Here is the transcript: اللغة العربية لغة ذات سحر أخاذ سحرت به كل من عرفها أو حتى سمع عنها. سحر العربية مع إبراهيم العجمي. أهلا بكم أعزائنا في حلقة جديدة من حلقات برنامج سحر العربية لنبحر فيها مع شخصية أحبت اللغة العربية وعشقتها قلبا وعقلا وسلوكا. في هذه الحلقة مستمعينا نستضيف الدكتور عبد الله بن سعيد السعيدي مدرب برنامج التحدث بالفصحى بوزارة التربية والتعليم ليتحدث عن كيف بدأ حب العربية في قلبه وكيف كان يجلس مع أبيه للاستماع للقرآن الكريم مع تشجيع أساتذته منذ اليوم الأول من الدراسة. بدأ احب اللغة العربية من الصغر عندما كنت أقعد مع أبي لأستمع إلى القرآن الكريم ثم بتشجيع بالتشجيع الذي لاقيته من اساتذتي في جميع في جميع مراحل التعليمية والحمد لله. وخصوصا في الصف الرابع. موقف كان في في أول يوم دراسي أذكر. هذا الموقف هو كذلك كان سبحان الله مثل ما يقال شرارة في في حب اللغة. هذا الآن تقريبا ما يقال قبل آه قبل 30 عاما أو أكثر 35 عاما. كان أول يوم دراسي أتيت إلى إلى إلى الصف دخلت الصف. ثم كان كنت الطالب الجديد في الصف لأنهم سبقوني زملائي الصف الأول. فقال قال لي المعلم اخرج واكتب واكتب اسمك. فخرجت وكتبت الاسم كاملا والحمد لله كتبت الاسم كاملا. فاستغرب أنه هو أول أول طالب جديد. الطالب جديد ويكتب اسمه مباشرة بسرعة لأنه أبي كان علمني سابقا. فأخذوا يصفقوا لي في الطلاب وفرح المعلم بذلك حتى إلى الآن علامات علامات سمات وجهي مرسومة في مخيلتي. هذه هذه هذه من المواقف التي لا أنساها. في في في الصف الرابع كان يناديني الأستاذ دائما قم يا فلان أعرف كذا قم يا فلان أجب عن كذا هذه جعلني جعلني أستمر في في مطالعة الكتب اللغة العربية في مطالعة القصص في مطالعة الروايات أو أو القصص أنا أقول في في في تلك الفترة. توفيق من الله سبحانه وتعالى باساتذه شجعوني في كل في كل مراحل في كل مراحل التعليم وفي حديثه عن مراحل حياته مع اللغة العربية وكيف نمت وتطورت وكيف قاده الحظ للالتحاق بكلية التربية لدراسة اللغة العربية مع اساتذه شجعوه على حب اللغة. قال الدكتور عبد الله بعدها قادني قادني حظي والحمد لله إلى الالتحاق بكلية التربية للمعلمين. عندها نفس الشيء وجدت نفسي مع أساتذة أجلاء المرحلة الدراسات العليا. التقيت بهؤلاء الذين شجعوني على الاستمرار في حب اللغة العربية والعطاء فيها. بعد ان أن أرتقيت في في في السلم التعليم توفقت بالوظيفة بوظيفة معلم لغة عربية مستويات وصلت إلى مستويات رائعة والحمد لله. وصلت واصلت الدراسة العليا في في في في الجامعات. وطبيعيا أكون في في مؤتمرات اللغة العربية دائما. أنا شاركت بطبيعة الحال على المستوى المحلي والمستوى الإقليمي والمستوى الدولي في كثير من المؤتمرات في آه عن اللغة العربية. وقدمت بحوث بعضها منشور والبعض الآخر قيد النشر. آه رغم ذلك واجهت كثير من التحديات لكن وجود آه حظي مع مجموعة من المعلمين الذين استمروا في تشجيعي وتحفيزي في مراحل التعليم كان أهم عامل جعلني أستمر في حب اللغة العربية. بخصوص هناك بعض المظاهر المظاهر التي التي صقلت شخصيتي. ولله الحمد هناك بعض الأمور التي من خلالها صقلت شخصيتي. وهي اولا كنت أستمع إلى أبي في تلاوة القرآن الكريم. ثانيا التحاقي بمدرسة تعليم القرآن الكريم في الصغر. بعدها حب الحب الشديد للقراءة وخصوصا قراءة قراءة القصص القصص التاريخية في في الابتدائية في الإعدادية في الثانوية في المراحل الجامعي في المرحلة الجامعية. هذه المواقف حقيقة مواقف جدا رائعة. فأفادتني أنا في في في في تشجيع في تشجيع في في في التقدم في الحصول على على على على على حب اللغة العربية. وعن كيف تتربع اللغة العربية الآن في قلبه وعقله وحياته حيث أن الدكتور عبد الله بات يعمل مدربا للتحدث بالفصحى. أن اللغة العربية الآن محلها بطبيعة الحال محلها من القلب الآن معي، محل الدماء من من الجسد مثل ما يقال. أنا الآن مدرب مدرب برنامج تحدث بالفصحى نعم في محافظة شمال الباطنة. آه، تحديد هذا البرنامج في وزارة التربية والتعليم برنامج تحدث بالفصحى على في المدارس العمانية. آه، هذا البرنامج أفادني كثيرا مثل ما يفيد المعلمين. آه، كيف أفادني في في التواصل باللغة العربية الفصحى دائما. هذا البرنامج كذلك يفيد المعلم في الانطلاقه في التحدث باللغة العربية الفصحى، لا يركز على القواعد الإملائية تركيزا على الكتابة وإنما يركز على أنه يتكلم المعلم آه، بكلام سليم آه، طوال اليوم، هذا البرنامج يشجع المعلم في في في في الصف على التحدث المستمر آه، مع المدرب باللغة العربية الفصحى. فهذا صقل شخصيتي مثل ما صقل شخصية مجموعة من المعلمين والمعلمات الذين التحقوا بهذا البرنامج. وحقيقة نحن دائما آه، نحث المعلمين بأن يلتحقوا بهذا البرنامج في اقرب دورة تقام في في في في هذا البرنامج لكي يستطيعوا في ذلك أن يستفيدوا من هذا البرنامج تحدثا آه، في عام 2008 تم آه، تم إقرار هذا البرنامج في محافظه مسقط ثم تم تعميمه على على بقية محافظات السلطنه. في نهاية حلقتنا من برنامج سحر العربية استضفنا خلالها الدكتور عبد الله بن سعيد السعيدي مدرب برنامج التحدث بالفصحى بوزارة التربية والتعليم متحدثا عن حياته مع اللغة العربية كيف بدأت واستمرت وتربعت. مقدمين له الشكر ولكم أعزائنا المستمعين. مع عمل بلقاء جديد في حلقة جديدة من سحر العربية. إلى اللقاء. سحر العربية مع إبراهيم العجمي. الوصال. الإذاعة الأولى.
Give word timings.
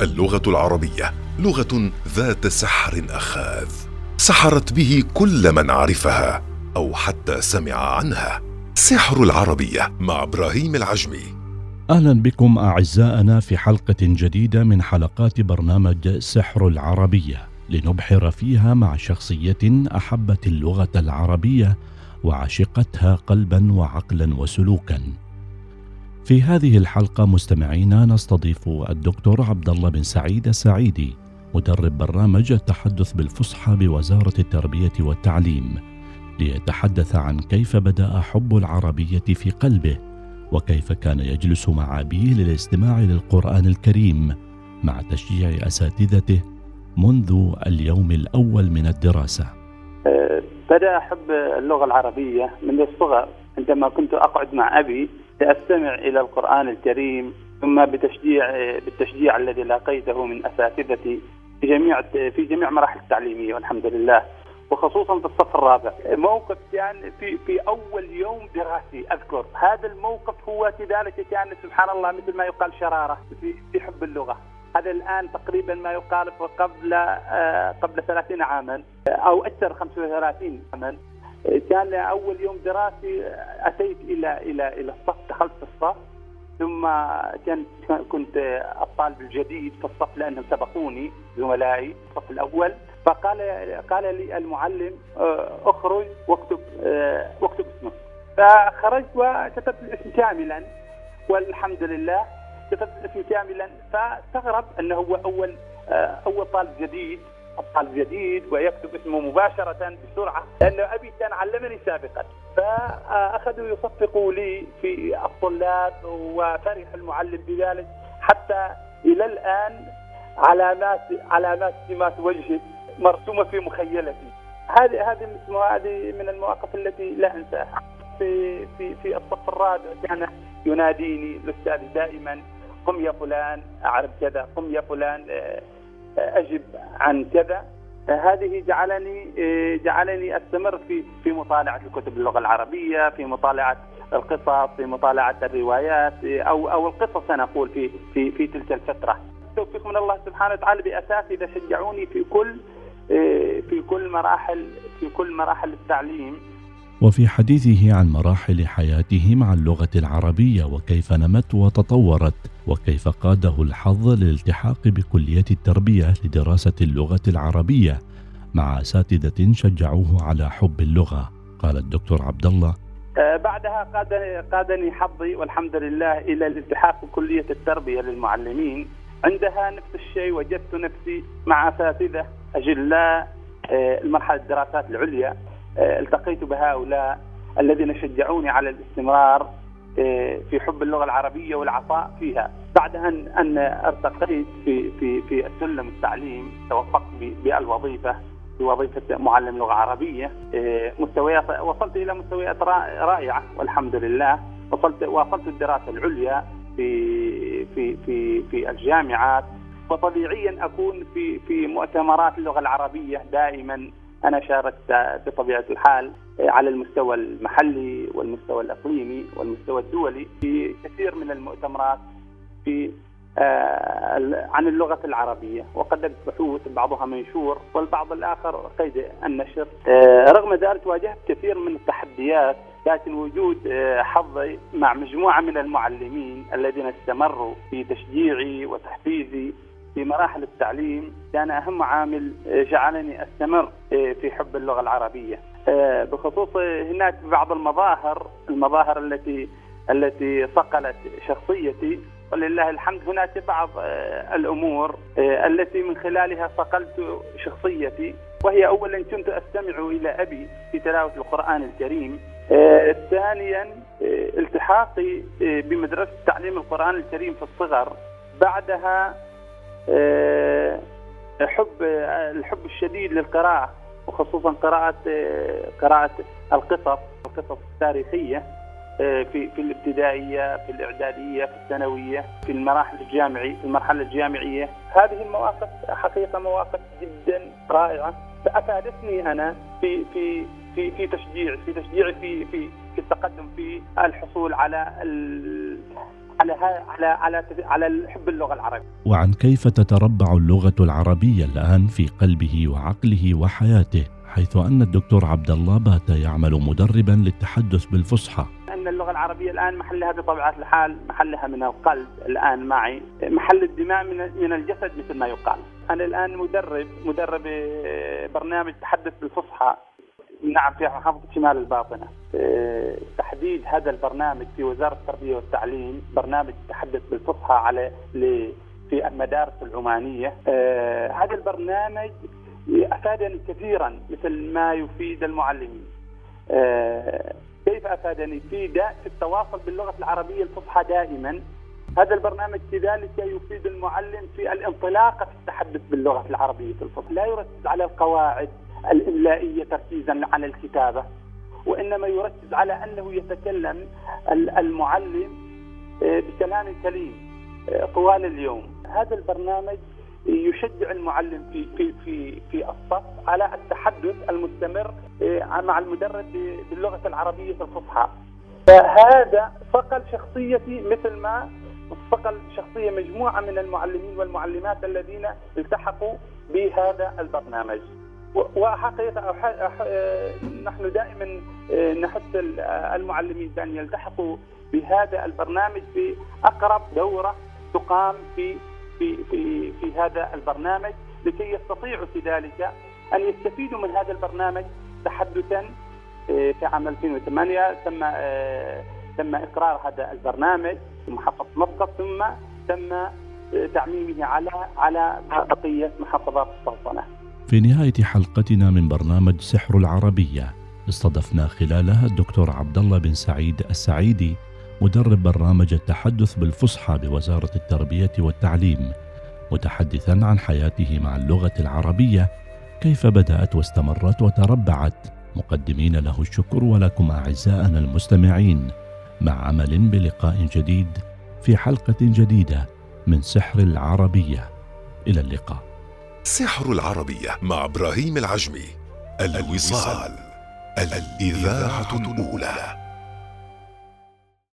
اللغة 0.00 0.42
العربية 0.46 1.14
لغة 1.38 1.90
ذات 2.08 2.46
سحر 2.46 3.06
أخاذ 3.10 3.68
سحرت 4.16 4.72
به 4.72 5.04
كل 5.14 5.52
من 5.52 5.70
عرفها 5.70 6.42
أو 6.76 6.94
حتى 6.94 7.40
سمع 7.40 7.72
عنها. 7.72 8.42
سحر 8.74 9.22
العربية 9.22 9.92
مع 10.00 10.22
إبراهيم 10.22 10.74
العجمي. 10.74 11.22
أهلا 11.90 12.22
بكم 12.22 12.58
أعزائنا 12.58 13.40
في 13.40 13.58
حلقة 13.58 13.96
جديدة 14.00 14.64
من 14.64 14.82
حلقات 14.82 15.40
برنامج 15.40 16.18
سحر 16.18 16.68
العربية 16.68 17.48
لنبحر 17.70 18.30
فيها 18.30 18.74
مع 18.74 18.96
شخصية 18.96 19.58
أحبت 19.96 20.46
اللغة 20.46 20.92
العربية 20.96 21.76
وعشقتها 22.24 23.14
قلبا 23.14 23.72
وعقلا 23.72 24.34
وسلوكا. 24.34 25.00
في 26.26 26.42
هذه 26.42 26.78
الحلقة 26.78 27.26
مستمعينا 27.26 28.06
نستضيف 28.06 28.68
الدكتور 28.90 29.42
عبد 29.42 29.68
الله 29.68 29.90
بن 29.90 30.02
سعيد 30.02 30.48
السعيدي 30.48 31.14
مدرب 31.54 31.98
برنامج 31.98 32.52
التحدث 32.52 33.12
بالفصحى 33.12 33.76
بوزارة 33.76 34.32
التربية 34.38 34.92
والتعليم 35.00 35.74
ليتحدث 36.40 37.16
عن 37.16 37.38
كيف 37.38 37.76
بدأ 37.76 38.20
حب 38.20 38.56
العربية 38.56 39.34
في 39.34 39.50
قلبه 39.50 39.98
وكيف 40.52 40.92
كان 40.92 41.20
يجلس 41.20 41.68
مع 41.68 42.00
أبيه 42.00 42.34
للاستماع 42.34 43.00
للقرآن 43.00 43.66
الكريم 43.66 44.34
مع 44.84 45.00
تشجيع 45.10 45.66
أساتذته 45.66 46.40
منذ 46.96 47.54
اليوم 47.66 48.10
الأول 48.10 48.70
من 48.70 48.86
الدراسة. 48.86 49.46
بدأ 50.70 50.96
احب 50.96 51.30
اللغة 51.58 51.84
العربية 51.84 52.50
من 52.62 52.80
الصغر 52.80 53.28
عندما 53.58 53.88
كنت 53.88 54.14
أقعد 54.14 54.54
مع 54.54 54.78
أبي 54.78 55.10
لأستمع 55.40 55.94
إلى 55.94 56.20
القرآن 56.20 56.68
الكريم 56.68 57.34
ثم 57.60 57.84
بتشجيع 57.84 58.50
بالتشجيع 58.78 59.36
الذي 59.36 59.62
لاقيته 59.62 60.24
من 60.26 60.46
اساتذتي 60.46 61.20
في 61.60 61.66
جميع 61.66 62.02
في 62.12 62.44
جميع 62.44 62.70
مراحل 62.70 63.00
التعليمية 63.00 63.54
والحمد 63.54 63.86
لله. 63.86 64.22
وخصوصا 64.70 65.18
في 65.18 65.26
الصف 65.26 65.56
الرابع. 65.56 65.92
موقف 66.06 66.58
كان 66.72 67.12
في 67.20 67.38
في 67.46 67.58
أول 67.58 68.10
يوم 68.10 68.48
دراسي 68.54 69.06
أذكر. 69.12 69.44
هذا 69.54 69.86
الموقف 69.92 70.48
هو 70.48 70.72
كذلك 70.78 71.26
كان 71.30 71.46
سبحان 71.62 71.90
الله 71.96 72.12
مثل 72.12 72.36
ما 72.36 72.44
يقال 72.44 72.72
شرارة 72.80 73.18
في 73.40 73.54
في 73.72 73.80
حب 73.80 74.04
اللغة. 74.04 74.36
هذا 74.76 74.90
الآن 74.90 75.32
تقريبا 75.32 75.74
ما 75.74 75.92
يقال 75.92 76.30
قبل 76.58 76.92
آه 76.92 77.74
قبل 77.82 78.02
30 78.02 78.42
عاما 78.42 78.82
أو 79.08 79.44
أكثر 79.44 79.74
35 79.74 80.62
عاما. 80.72 80.96
كان 81.70 81.94
أول 81.94 82.40
يوم 82.40 82.58
دراسي 82.64 83.32
أتيت 83.60 83.96
إلى 84.00 84.36
إلى 84.36 84.68
إلى 84.68 84.92
الصف 84.92 85.16
دخلت 85.28 85.52
الصف. 85.62 85.96
ثم 86.58 86.88
كان 87.46 87.64
كنت 88.08 88.36
الطالب 88.82 89.20
الجديد 89.20 89.72
في 89.80 89.84
الصف 89.84 90.16
لأنهم 90.16 90.44
سبقوني 90.50 91.12
زملائي 91.36 91.96
الصف 92.10 92.30
الأول. 92.30 92.74
فقال 93.06 93.40
قال 93.90 94.14
لي 94.14 94.36
المعلم 94.36 94.98
اخرج 95.64 96.06
واكتب 96.28 96.60
واكتب 97.40 97.66
اسمك. 97.78 97.92
فخرجت 98.36 99.08
وكتبت 99.14 99.76
الاسم 99.82 100.10
كاملا 100.10 100.62
والحمد 101.28 101.82
لله 101.82 102.24
كتبت 102.70 102.92
الاسم 103.04 103.22
كاملا. 103.30 103.68
فاستغرب 103.92 104.64
أنه 104.80 104.94
هو 104.94 105.14
أول 105.14 105.56
أول 106.26 106.46
طالب 106.46 106.70
جديد. 106.80 107.20
الطالب 107.58 107.94
جديد 107.94 108.44
ويكتب 108.52 108.94
اسمه 108.94 109.20
مباشرة 109.20 109.96
بسرعة 110.12 110.44
لأنه 110.60 110.82
أبي 110.82 111.12
كان 111.20 111.32
علمني 111.32 111.78
سابقا. 111.86 112.24
فأخذوا 112.56 113.68
يصفقوا 113.68 114.32
لي 114.32 114.66
في 114.82 115.18
الطلاب 115.24 115.92
وفرح 116.04 116.94
المعلم 116.94 117.40
بذلك 117.48 117.86
حتى 118.20 118.68
إلى 119.04 119.24
الآن 119.24 119.86
علامات 120.36 121.00
علامات 121.30 121.74
سمات 121.88 122.18
وجهي 122.18 122.60
مرسومة 122.98 123.44
في 123.44 123.60
مخيلتي. 123.60 124.30
هذه 124.80 125.12
هذه 125.12 125.28
هذه 125.70 126.12
من 126.12 126.28
المواقف 126.28 126.74
التي 126.74 127.10
لا 127.10 127.34
أنساها. 127.34 127.82
في 128.18 128.66
في 128.78 128.94
في 129.02 129.16
الصف 129.16 129.48
الرابع 129.48 129.84
كان 130.08 130.28
يناديني 130.66 131.36
الأستاذ 131.36 131.92
دائما 131.94 132.42
قم 132.86 133.04
يا 133.04 133.12
فلان 133.12 133.62
أعرف 133.84 134.10
كذا 134.20 134.48
قم 134.56 134.74
يا 134.74 134.80
فلان 134.80 135.26
أجب 136.18 136.62
عن 137.00 137.24
كذا 137.24 137.64
هذه 138.08 138.60
جعلني 138.66 139.26
جعلني 139.84 140.36
أستمر 140.36 140.78
في 140.88 141.04
في 141.24 141.32
مطالعة 141.32 141.80
الكتب 141.86 142.16
اللغة 142.16 142.38
العربية 142.38 143.08
في 143.08 143.24
مطالعة 143.24 143.76
القصص 144.12 144.70
في 144.76 144.86
مطالعة 144.86 145.36
الروايات 145.42 146.24
أو 146.24 146.68
أو 146.70 146.88
القصص 146.88 147.30
أنا 147.30 147.42
أقول 147.42 147.68
في 147.68 147.90
في 148.14 148.30
في 148.30 148.46
تلك 148.46 148.72
الفترة. 148.72 149.18
توفيق 149.56 149.86
من 149.86 149.96
الله 149.96 150.18
سبحانه 150.26 150.54
وتعالى 150.54 150.82
باساتذه 150.82 151.48
شجعوني 151.54 152.06
في 152.06 152.24
كل 152.24 152.56
في 153.70 153.82
كل 153.90 154.08
مراحل 154.10 154.66
في 155.00 155.08
كل 155.08 155.32
مراحل 155.36 155.72
التعليم 155.72 156.40
وفي 157.02 157.28
حديثه 157.28 157.96
عن 157.96 158.08
مراحل 158.08 158.66
حياته 158.66 159.34
مع 159.34 159.52
اللغة 159.52 159.88
العربية 159.96 160.64
وكيف 160.64 161.12
نمت 161.12 161.54
وتطورت 161.54 162.50
وكيف 162.66 163.08
قاده 163.08 163.62
الحظ 163.62 164.08
للالتحاق 164.08 164.88
بكلية 164.88 165.44
التربية 165.50 166.14
لدراسة 166.24 166.72
اللغة 166.80 167.20
العربية 167.28 167.98
مع 168.54 168.80
اساتذه 168.80 169.52
شجعوه 169.52 170.22
على 170.22 170.50
حب 170.50 170.80
اللغة. 170.80 171.32
قال 171.58 171.76
الدكتور 171.76 172.22
عبد 172.22 172.46
الله 172.46 172.74
بعدها 173.16 173.88
قادني 173.94 174.40
قادني 174.52 174.92
حظي 174.92 175.34
والحمد 175.34 175.76
لله 175.76 176.18
إلى 176.18 176.46
الالتحاق 176.46 177.04
بكلية 177.04 177.46
التربية 177.50 178.00
للمعلمين. 178.00 178.88
عندها 179.24 179.70
نفس 179.70 179.94
الشيء 179.94 180.32
وجدت 180.32 180.74
نفسي 180.74 181.24
مع 181.46 181.68
أساتذة 181.68 182.26
أجلاء 182.54 183.36
المرحلة 184.04 184.42
الدراسات 184.42 184.90
العليا. 184.90 185.36
التقيت 185.78 186.44
بهؤلاء 186.44 187.18
الذين 187.58 187.94
شجعوني 188.00 188.48
على 188.48 188.70
الاستمرار 188.70 189.50
في 190.50 190.60
حب 190.66 190.82
اللغة 190.82 191.04
العربية 191.04 191.54
والعطاء 191.54 192.10
فيها. 192.20 192.50
بعد 192.76 192.96
ان 192.96 193.28
أن 193.38 193.58
أرتقيت 193.58 194.46
في 194.64 194.90
في 195.00 195.22
في 195.22 195.46
السلم 195.46 195.88
التعليم 195.88 196.66
توفقت 196.70 197.02
بالوظيفة 197.44 198.16
بوظيفة 198.60 199.16
معلم 199.18 199.58
لغة 199.58 199.72
عربية 199.72 200.30
مستويات 200.98 201.60
وصلت 201.60 201.96
إلى 201.96 202.14
مستويات 202.14 202.62
رائعة 203.00 203.42
والحمد 203.56 203.96
لله. 203.96 204.38
وصلت 204.70 205.02
واصلت 205.02 205.48
الدراسة 205.48 205.90
العليا 205.90 206.44
في 206.76 207.64
في 207.74 207.96
في 208.06 208.42
في 208.42 208.70
الجامعات. 208.70 209.44
وطبيعيا 209.90 210.64
أكون 210.64 211.04
في 211.14 211.38
في 211.38 211.66
مؤتمرات 211.66 212.38
اللغة 212.38 212.58
العربية 212.58 213.22
دائما. 213.32 213.90
أنا 214.24 214.40
شاركت 214.40 214.92
بطبيعة 215.26 215.64
الحال 215.70 216.12
على 216.40 216.68
المستوى 216.70 217.16
المحلي 217.16 218.08
والمستوى 218.14 218.62
الإقليمي 218.64 219.24
والمستوى 219.36 219.80
الدولي 219.80 220.26
في 220.40 220.74
كثير 220.84 221.14
من 221.14 221.30
المؤتمرات 221.30 221.98
في 222.64 222.90
آه 223.38 224.48
عن 224.52 224.66
اللغة 224.68 224.98
العربية. 225.04 225.64
وقدمت 225.74 226.16
بحوث 226.26 226.68
بعضها 226.68 227.06
منشور 227.06 227.58
والبعض 227.74 228.12
الآخر 228.12 228.70
قيد 228.78 229.04
النشر. 229.24 229.66
آه 229.88 230.24
رغم 230.32 230.54
ذلك 230.54 230.86
واجهت 230.86 231.18
كثير 231.28 231.58
من 231.58 231.74
التحديات 231.76 232.56
لكن 232.86 233.14
وجود 233.14 233.66
آه 233.66 234.02
حظي 234.02 234.58
مع 234.74 234.94
مجموعة 234.94 235.40
من 235.40 235.56
المعلمين 235.58 236.46
الذين 236.54 236.86
استمروا 236.86 237.54
في 237.70 237.84
تشجيعي 237.84 238.66
وتحفيزي 238.66 239.52
في 239.96 240.04
مراحل 240.04 240.42
التعليم 240.42 241.14
كان 241.32 241.50
أهم 241.50 241.82
عامل 241.82 242.32
جعلني 242.46 243.22
أستمر 243.22 243.68
في 243.90 244.30
حب 244.30 244.56
اللغة 244.56 244.80
العربية. 244.80 245.38
بخصوص 246.12 246.56
هناك 246.90 247.14
بعض 247.24 247.52
المظاهر 247.52 248.26
المظاهر 248.48 248.98
التي 248.98 249.48
التي 249.90 250.46
صقلت 250.46 250.96
شخصيتي. 251.28 252.00
ولله 252.32 252.70
الحمد 252.70 253.08
هناك 253.08 253.44
بعض 253.48 253.70
الأمور 254.34 254.98
التي 255.18 255.82
من 255.82 255.96
خلالها 255.96 256.50
صقلت 256.56 257.22
شخصيتي. 257.44 258.14
وهي 258.44 258.66
اولا 258.66 259.02
كنت 259.02 259.28
أستمع 259.28 259.78
إلى 259.78 260.08
أبي 260.08 260.48
في 260.72 260.78
تلاوة 260.78 261.12
القرآن 261.16 261.62
الكريم. 261.62 262.20
ثانيا 263.10 263.66
التحاقي 264.38 265.22
بمدرسة 265.40 266.12
تعليم 266.26 266.56
القرآن 266.58 266.94
الكريم 266.94 267.34
في 267.34 267.42
الصغر. 267.42 267.92
بعدها 268.40 269.14
حب 271.40 271.82
الحب 272.36 272.64
الشديد 272.64 273.12
للقراءة 273.12 273.70
وخصوصا 274.06 274.50
قراءة 274.50 274.94
قراءة 275.82 276.10
القصص 276.52 276.98
القصص 277.26 277.58
التاريخية 277.74 278.42
في 278.98 279.48
في 279.56 279.60
الابتدائية 279.60 280.56
في 280.56 280.72
الإعدادية 280.72 281.44
في 281.44 281.52
الثانوية 281.62 282.24
في 282.46 282.52
المراحل 282.52 282.96
الجامعي 283.00 283.56
في 283.56 283.64
المرحلة 283.64 284.02
الجامعية. 284.02 284.68
هذه 284.94 285.22
المواقف 285.22 285.68
حقيقة 285.88 286.38
مواقف 286.38 286.80
جدا 287.00 287.42
رائعة. 287.70 288.14
فأفادتني 288.44 289.32
أنا 289.32 289.54
في 289.80 290.04
في 290.12 290.46
في 290.74 290.90
في 290.90 291.06
تشجيع 291.06 291.56
في 291.66 291.72
تشجيع 291.72 292.12
في 292.12 292.44
في 292.44 292.68
في 292.94 292.98
التقدم 292.98 293.48
في 293.56 293.82
الحصول 293.98 294.54
على 294.54 294.92
على 296.40 296.52
على 296.88 297.06
على 297.06 297.44
على 297.64 298.08
حب 298.08 298.28
اللغة 298.28 298.54
العربية. 298.54 298.86
وعن 299.06 299.32
كيف 299.32 299.68
تتربع 299.68 300.32
اللغة 300.32 300.74
العربية 300.80 301.44
الآن 301.44 301.86
في 301.86 302.06
قلبه 302.20 302.68
وعقله 302.68 303.34
وحياته 303.34 304.04
حيث 304.26 304.56
أن 304.56 304.82
الدكتور 304.82 305.24
عبد 305.24 305.50
الله 305.50 305.78
بات 305.78 306.08
يعمل 306.10 306.52
مدربا 306.52 307.12
للتحدث 307.12 307.84
بالفصحى. 307.86 308.46
أن 308.68 308.88
اللغة 308.88 309.10
العربية 309.10 309.50
الآن 309.50 309.78
محلها 309.78 310.12
بطبيعة 310.12 310.54
الحال 310.58 310.96
محلها 311.08 311.46
من 311.46 311.62
القلب 311.62 312.06
الآن 312.26 312.66
معي، 312.66 313.02
محل 313.22 313.62
الدماء 313.62 314.04
من 314.04 314.18
من 314.42 314.52
الجسد 314.52 314.90
مثل 314.98 315.18
ما 315.18 315.26
يقال. 315.26 315.58
أنا 315.90 316.04
الآن 316.04 316.36
مدرب 316.36 316.86
مدرب 317.04 317.42
برنامج 318.34 318.74
تحدث 318.80 319.12
بالفصحى 319.20 319.76
نعم 320.42 320.74
في 320.74 320.84
محافظة 320.84 321.20
شمال 321.34 321.56
الباطنة. 321.56 322.06
آه، 322.34 322.96
تحديد 323.18 323.62
هذا 323.66 323.90
البرنامج 323.90 324.46
في 324.56 324.64
وزارة 324.64 324.94
التربية 324.94 325.36
والتعليم 325.36 326.02
برنامج 326.16 326.54
تحدث 326.68 327.02
بالفصحى 327.10 327.54
على 327.54 327.92
في 328.90 329.06
المدارس 329.08 329.52
العمانية. 329.62 330.34
آه، 330.48 331.12
هذا 331.12 331.34
البرنامج 331.34 332.10
أفادني 332.68 333.40
كثيرا 333.48 334.00
مثل 334.10 334.52
ما 334.52 334.74
يفيد 334.74 335.24
المعلمين. 335.24 335.86
آه، 336.50 337.34
كيف 337.66 337.86
أفادني 337.86 338.40
في 338.50 338.68
في 338.68 339.06
التواصل 339.06 339.60
باللغة 339.66 339.94
العربية 339.98 340.42
الفصحى 340.42 340.84
دائما. 340.84 341.40
هذا 341.98 342.14
البرنامج 342.14 342.60
كذلك 342.72 343.18
يفيد 343.18 343.66
المعلم 343.66 344.28
في 344.36 344.52
الانطلاقه 344.52 345.24
في 345.24 345.32
التحدث 345.40 345.80
باللغة 345.90 346.24
العربية 346.30 346.74
الفصحى، 346.82 347.14
لا 347.14 347.26
يركز 347.26 347.66
على 347.66 347.84
القواعد 347.84 348.48
الإملائية 348.92 349.64
تركيزا 349.64 350.20
على 350.32 350.46
الكتابة 350.46 351.04
وإنما 351.66 352.06
يركز 352.06 352.52
على 352.52 352.72
أنه 352.72 353.14
يتكلم 353.14 353.86
المعلم 354.58 355.46
آه، 356.02 356.20
بكلام 356.20 356.66
سليم 356.82 357.26
آه، 357.68 357.84
طوال 357.94 358.24
اليوم، 358.24 358.84
هذا 358.94 359.16
البرنامج 359.16 359.78
يشجع 360.26 360.90
المعلم 360.90 361.44
في 361.52 361.66
في 361.76 361.94
في 362.04 362.40
في 362.50 362.56
الصف 362.56 363.02
على 363.28 363.50
التحدث 363.54 364.14
المستمر 364.30 364.94
آه، 365.22 365.60
مع 365.60 365.78
المدرب 365.78 366.32
باللغة 366.70 367.00
العربية 367.06 367.54
الفصحى. 367.60 368.08
فهذا 368.66 369.52
صقل 369.72 370.02
شخصيتي 370.12 370.80
مثل 370.80 371.16
ما 371.16 371.50
صقل 372.10 372.38
شخصية 372.56 372.90
مجموعة 372.90 373.40
من 373.40 373.58
المعلمين 373.58 374.18
والمعلمات 374.18 374.84
الذين 374.84 375.26
التحقوا 375.58 376.14
بهذا 376.54 377.12
البرنامج. 377.18 377.80
وحقيقة 378.36 379.34
نحن 380.64 380.92
دائما 380.92 381.40
آه، 381.72 381.92
نحث 381.92 382.22
المعلمين 382.94 383.48
بأن 383.56 383.76
يلتحقوا 383.76 384.36
بهذا 384.72 385.24
البرنامج 385.24 385.82
في 385.94 386.16
اقرب 386.44 386.82
دورة 386.96 387.34
تقام 387.74 388.14
في 388.36 388.56
في 388.98 389.16
في 389.30 389.72
في 389.80 389.92
هذا 390.00 390.34
البرنامج 390.34 390.92
لكي 391.24 391.52
يستطيعوا 391.52 392.06
في 392.06 392.18
ذلك 392.18 392.70
أن 393.14 393.20
يستفيدوا 393.20 393.78
من 393.78 393.90
هذا 393.90 394.12
البرنامج 394.12 394.64
تحدثا 395.04 395.64
آه، 396.30 396.52
في 396.52 396.66
عام 396.66 396.88
2008 396.88 397.76
تم 397.84 398.00
آه، 398.02 398.84
تم 399.18 399.34
إقرار 399.34 399.80
هذا 399.84 400.12
البرنامج 400.12 400.76
في 401.06 401.10
محافظه 401.10 401.46
مسقط 401.56 401.90
ثم 401.98 402.24
تم 402.68 403.06
تعميمه 403.74 404.24
على 404.24 404.50
على 404.76 405.20
بقية 405.30 405.92
محافظات 406.00 406.48
السلطنه. 406.60 407.15
في 407.48 407.60
نهاية 407.60 408.02
حلقتنا 408.02 408.70
من 408.70 408.88
برنامج 408.88 409.40
سحر 409.40 409.78
العربية 409.78 410.54
استضفنا 410.88 411.46
خلالها 411.46 412.06
الدكتور 412.06 412.50
عبد 412.50 412.78
الله 412.78 412.98
بن 412.98 413.14
سعيد 413.14 413.62
السعيدي 413.70 414.36
مدرب 414.80 415.22
برنامج 415.22 415.74
التحدث 415.74 416.34
بالفصحى 416.34 416.98
بوزارة 416.98 417.50
التربية 417.56 418.12
والتعليم 418.18 418.92
متحدثا 419.52 420.20
عن 420.22 420.38
حياته 420.38 420.98
مع 420.98 421.16
اللغة 421.16 421.52
العربية 421.60 422.30
كيف 422.80 423.06
بدأت 423.06 423.54
واستمرت 423.54 424.22
وتربعت. 424.22 425.08
مقدمين 425.36 425.96
له 425.96 426.20
الشكر 426.20 426.64
ولكم 426.64 427.10
أعزائنا 427.10 427.78
المستمعين. 427.78 428.68
مع 429.20 429.32
عمل 429.32 429.78
بلقاء 429.78 430.46
جديد 430.52 430.98
في 431.42 431.56
حلقة 431.56 431.96
جديدة 432.00 432.68
من 433.06 433.22
سحر 433.22 433.58
العربية. 433.58 434.48
إلى 435.06 435.20
اللقاء. 435.20 435.65
سحر 436.26 436.72
العربية 436.72 437.38
مع 437.42 437.64
إبراهيم 437.64 438.16
العجمي. 438.16 438.66
الوصال. 439.20 440.18
الإذاعة 440.78 441.96
الأولى. 441.96 442.85